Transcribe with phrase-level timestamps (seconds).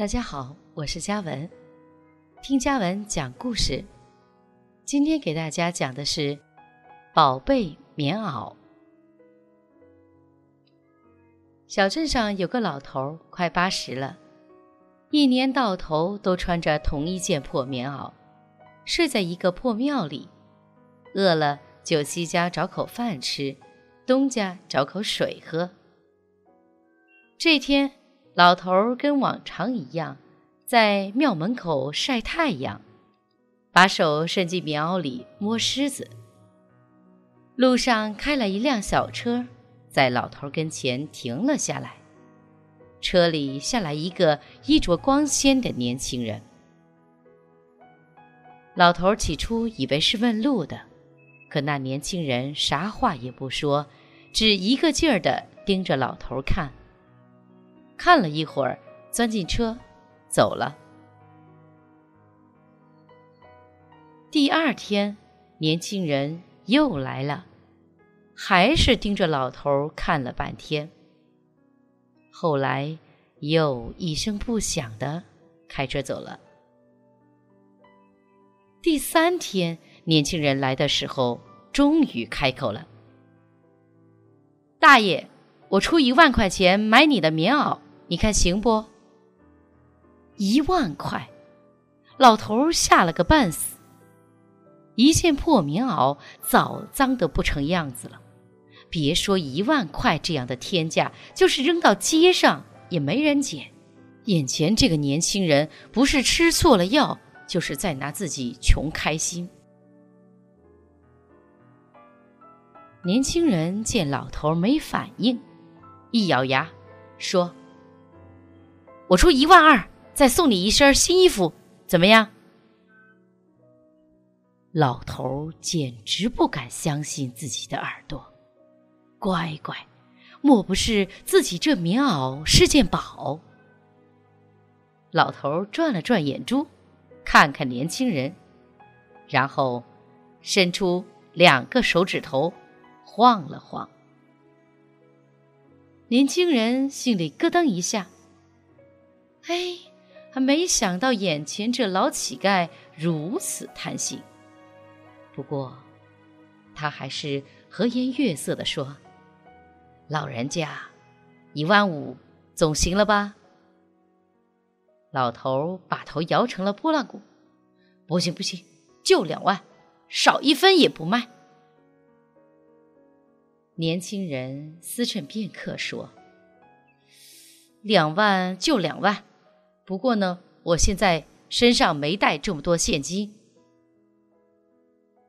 [0.00, 1.46] 大家好，我是嘉文，
[2.42, 3.84] 听嘉文讲故事。
[4.82, 6.20] 今天给大家讲的是
[7.12, 8.50] 《宝贝棉袄》。
[11.68, 14.16] 小镇上有个老头，快八十了，
[15.10, 18.10] 一年到头都穿着同一件破棉袄，
[18.86, 20.30] 睡在一个破庙里，
[21.14, 23.54] 饿了就西家找口饭吃，
[24.06, 25.68] 东家找口水喝。
[27.36, 27.92] 这天，
[28.34, 30.16] 老头儿跟往常一样，
[30.64, 32.80] 在庙门口晒太阳。
[33.72, 36.08] 把手伸进棉袄里摸虱子。
[37.54, 39.46] 路上开了一辆小车，
[39.88, 41.94] 在老头跟前停了下来。
[43.00, 46.42] 车里下来一个衣着光鲜的年轻人。
[48.74, 50.80] 老头起初以为是问路的，
[51.48, 53.86] 可那年轻人啥话也不说，
[54.32, 56.72] 只一个劲儿地盯着老头看。
[58.02, 58.78] 看了一会儿，
[59.10, 59.76] 钻进车，
[60.26, 60.74] 走了。
[64.30, 65.18] 第二天，
[65.58, 67.44] 年轻人又来了，
[68.34, 70.90] 还是盯着老头看了半天。
[72.32, 72.96] 后来
[73.40, 75.22] 又一声不响的
[75.68, 76.40] 开车走了。
[78.80, 81.38] 第三天，年轻人来的时候，
[81.70, 82.88] 终于开口了
[84.80, 85.28] ：“大爷，
[85.68, 87.78] 我出一万块钱买你的棉袄，
[88.10, 88.84] 你看行不？”
[90.36, 91.30] 一万块，
[92.18, 93.76] 老头吓了个半死。
[94.96, 98.20] 一件破棉袄早脏得不成样子了，
[98.90, 103.70] 别说一万块这样的天价，就是扔到街上也没人捡。
[104.24, 107.16] 眼前这个年轻人不是吃错了药，
[107.46, 109.48] 就是在拿自己穷开心。
[113.02, 115.40] 年轻人见老头没反应，
[116.10, 116.68] 一咬牙
[117.16, 117.54] 说
[119.10, 121.52] ：“我出一万二，再送你一身新衣服，
[121.84, 122.30] 怎么样？”
[124.70, 128.24] 老头简直不敢相信自己的耳朵，
[129.18, 129.76] 乖乖，
[130.40, 133.40] 莫不是自己这棉袄是件宝？
[135.10, 136.64] 老头转了转眼珠，
[137.24, 138.32] 看看年轻人，
[139.26, 139.82] 然后
[140.40, 142.52] 伸出两个手指头，
[143.04, 143.90] 晃了晃。
[146.06, 148.06] 年轻人心里咯噔一下，
[150.32, 154.20] 还没想到眼前这老乞丐如此贪心。
[155.34, 155.76] 不过，
[156.74, 158.96] 他还是和颜悦色地说
[160.08, 160.80] ：“老人家，
[161.52, 162.16] 一万五
[162.54, 163.34] 总行了吧？”
[165.12, 167.20] 老头把头摇成了拨浪鼓
[168.06, 168.64] ：“不行不行，
[169.04, 169.60] 就两万，
[170.08, 171.28] 少一分也不卖。”
[173.74, 176.10] 年轻人思忖片刻说
[177.82, 179.24] ：“两万就两万，
[179.90, 183.34] 不过呢，我现在身上没带这么多现金。”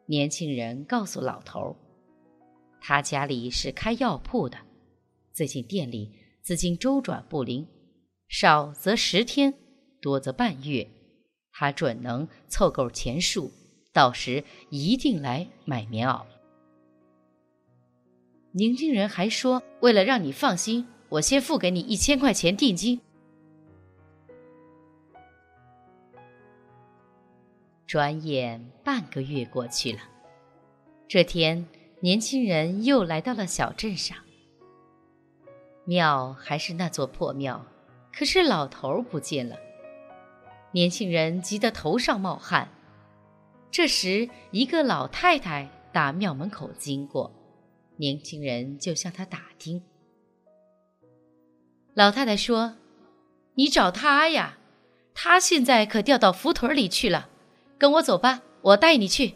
[0.05, 1.75] 年轻人告诉老头
[2.79, 4.59] 他家里是开药铺的，
[5.33, 6.11] 最近店里
[6.43, 7.65] 资金周转不灵，
[8.27, 9.55] 少则十天，
[9.99, 10.87] 多则半月，
[11.51, 13.49] 他准能凑够钱数，
[13.91, 16.21] 到时一定来买棉袄。
[18.51, 23.01] 年轻人还说，为了让你放心，我先付给你一千块钱定金。
[27.91, 29.99] 转眼半个月过去了，
[31.09, 31.67] 这天，
[31.99, 34.17] 年轻人又来到了小镇上。
[35.83, 37.65] 庙还是那座破庙，
[38.13, 39.57] 可是老头不见了。
[40.71, 42.69] 年轻人急得头上冒汗。
[43.69, 47.29] 这时，一个老太太打庙门口经过，
[47.97, 49.83] 年轻人就向她打听。
[51.93, 52.77] 老太太说
[53.55, 54.59] ：“你找他呀，
[55.13, 57.27] 他现在可掉到胡同里去了。”
[57.81, 59.33] 跟我走吧，我带你去。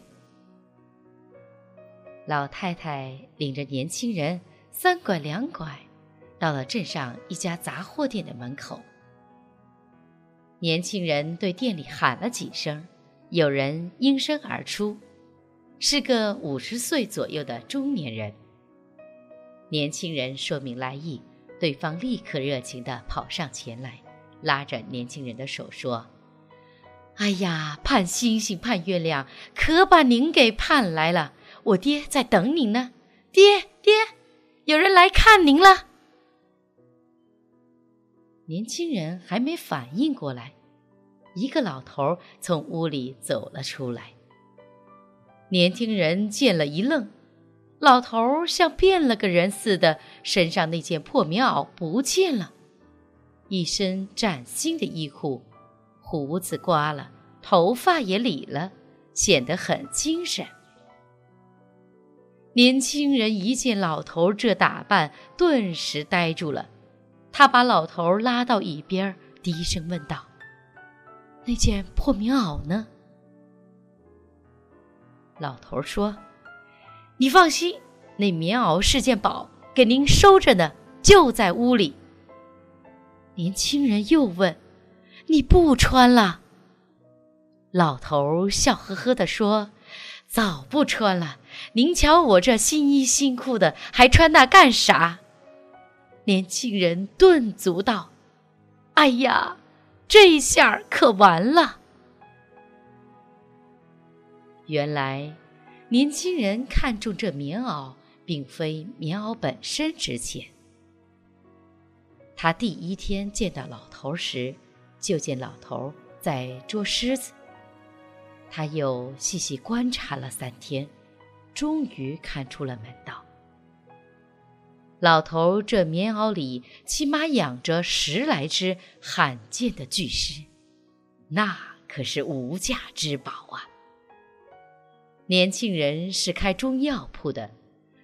[2.27, 4.39] 老太太领着年轻人
[4.69, 5.79] 三拐两拐，
[6.37, 8.79] 到了镇上一家杂货店的门口。
[10.59, 12.87] 年轻人对店里喊了几声，
[13.31, 14.95] 有人应声而出，
[15.79, 18.31] 是个五十岁左右的中年人。
[19.69, 21.19] 年轻人说明来意，
[21.59, 23.99] 对方立刻热情地跑上前来，
[24.43, 26.05] 拉着年轻人的手说。
[27.17, 29.25] 哎呀，盼星星盼月亮，
[29.55, 31.33] 可把您给盼来了。
[31.63, 32.91] 我爹在等您呢，
[33.31, 33.93] 爹爹，
[34.65, 35.87] 有人来看您了。
[38.47, 40.53] 年轻人还没反应过来，
[41.35, 44.11] 一个老头从屋里走了出来。
[45.49, 47.09] 年轻人见了一愣，
[47.79, 52.51] 老头像变了个人似的，身上那件破棉袄不见了。
[53.47, 55.41] 一身崭新的衣裤，
[56.15, 57.09] 胡子刮了，
[57.41, 58.71] 头发也理了，
[59.13, 60.45] 显得很精神。
[62.53, 66.69] 年轻人一见老头这打扮，顿时呆住了。
[67.31, 70.25] 他把老头拉到一边，低声问道
[71.45, 72.87] ：“那件破棉袄呢？”
[75.37, 76.15] 老头说
[77.19, 77.75] ：“你放心，
[78.15, 80.71] 那棉袄是件宝，给您收着呢，
[81.01, 81.93] 就在屋里。”
[83.35, 84.55] 年轻人又问
[85.27, 86.41] ：“你不穿了？”
[87.71, 89.71] 老头笑呵呵地说
[90.27, 91.39] ：“早不穿了。
[91.73, 95.19] 您瞧我这新衣新裤的，还穿那干啥？”
[96.25, 98.09] 年轻人顿足道
[98.95, 99.57] ：“哎呀，
[100.07, 101.79] 这下可完了。”
[104.67, 105.35] 原来，
[105.89, 107.93] 年轻人看中这棉袄，
[108.25, 110.47] 并非棉袄本身值钱。
[112.35, 114.55] 他第一天见到老头时，
[115.05, 117.31] 就见老头在捉狮子。
[118.49, 120.87] 他又细细观察了三天，
[121.53, 123.23] 终于看出了门道。
[124.99, 130.41] 老头这棉袄里起码养着十来只罕见的巨狮，
[131.27, 131.55] 那
[131.87, 133.69] 可是无价之宝啊！
[135.27, 137.51] 年轻人是开中药铺的，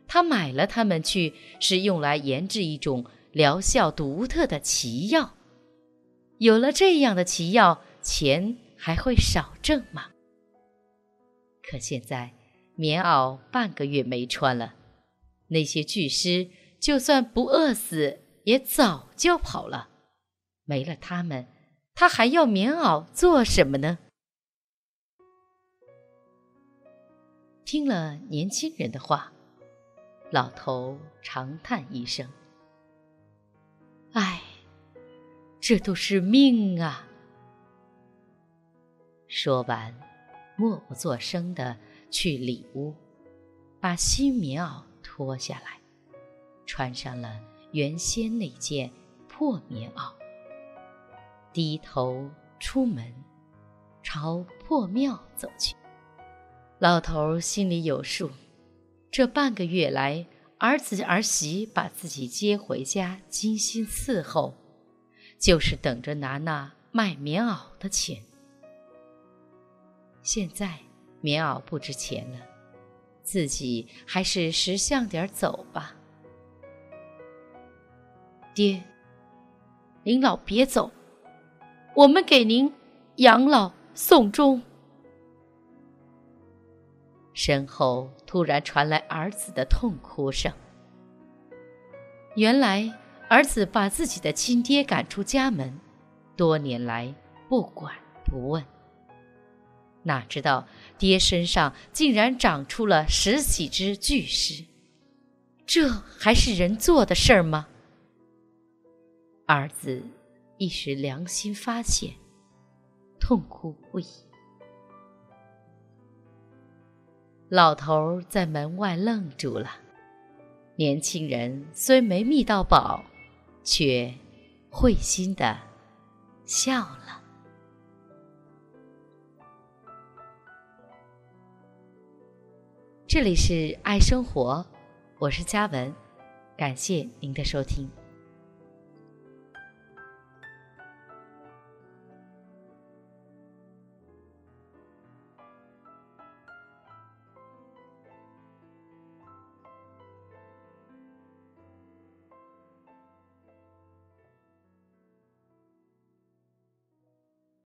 [0.08, 5.36] 他买了它们去，是用来研制一种疗效独特的奇药。
[6.42, 10.10] 有了这样的奇药，钱还会少挣吗？
[11.62, 12.34] 可现在，
[12.74, 14.74] 棉袄半个月没穿了，
[15.50, 16.50] 那些巨狮。
[16.80, 19.90] 就算不饿死，也早就跑了。
[20.66, 21.46] 没了他们，
[21.94, 24.00] 他还要棉袄做什么呢？
[27.64, 29.32] 听了年轻人的话，
[30.32, 32.28] 老头长叹一声
[34.14, 34.42] ：“唉，
[35.62, 37.08] 这都是命啊！”
[39.30, 39.96] 说完，
[40.58, 41.78] 默不作声的
[42.10, 42.94] 去里屋，
[43.80, 45.80] 把新棉袄脱下来。
[46.66, 47.40] 穿上了
[47.74, 48.90] 原先那件
[49.28, 50.14] 破棉袄，
[51.54, 52.30] 低头
[52.60, 53.14] 出门，
[54.02, 55.76] 朝破庙走去。
[56.80, 58.32] 老头心里有数，
[59.12, 60.26] 这半个月来，
[60.58, 64.54] 儿子儿媳把自己接回家，精心伺候，
[65.42, 68.24] 就是等着拿那卖棉袄的钱。
[70.22, 70.78] 现在
[71.20, 72.38] 棉袄不值钱了，
[73.24, 75.96] 自己还是识相点走吧。
[78.54, 78.84] 爹，
[80.04, 80.92] 您老别走，
[81.96, 82.72] 我们给您
[83.16, 84.62] 养老送终。
[87.34, 90.54] 身后突然传来儿子的痛哭声。
[92.36, 92.94] 原来
[93.32, 95.80] 儿子把自己的亲爹赶出家门，
[96.36, 97.16] 多年来
[97.48, 97.96] 不管
[98.26, 98.62] 不问。
[100.04, 100.68] 哪知道
[100.98, 104.66] 爹身上竟然长出了十几只巨狮，
[105.66, 107.70] 这还是人做的事儿吗？
[109.46, 110.04] 儿子
[110.58, 112.12] 一时良心发现，
[113.18, 114.06] 痛哭不已。
[117.48, 119.72] 老头在门外愣住了，
[120.76, 123.06] 年轻人虽没觅到宝，
[123.64, 124.14] 却
[124.70, 125.58] 会心的
[126.46, 127.22] 笑了。
[133.08, 134.66] 这里是爱生活，
[135.20, 135.94] 我是嘉文，
[136.58, 137.90] 感谢您的收听。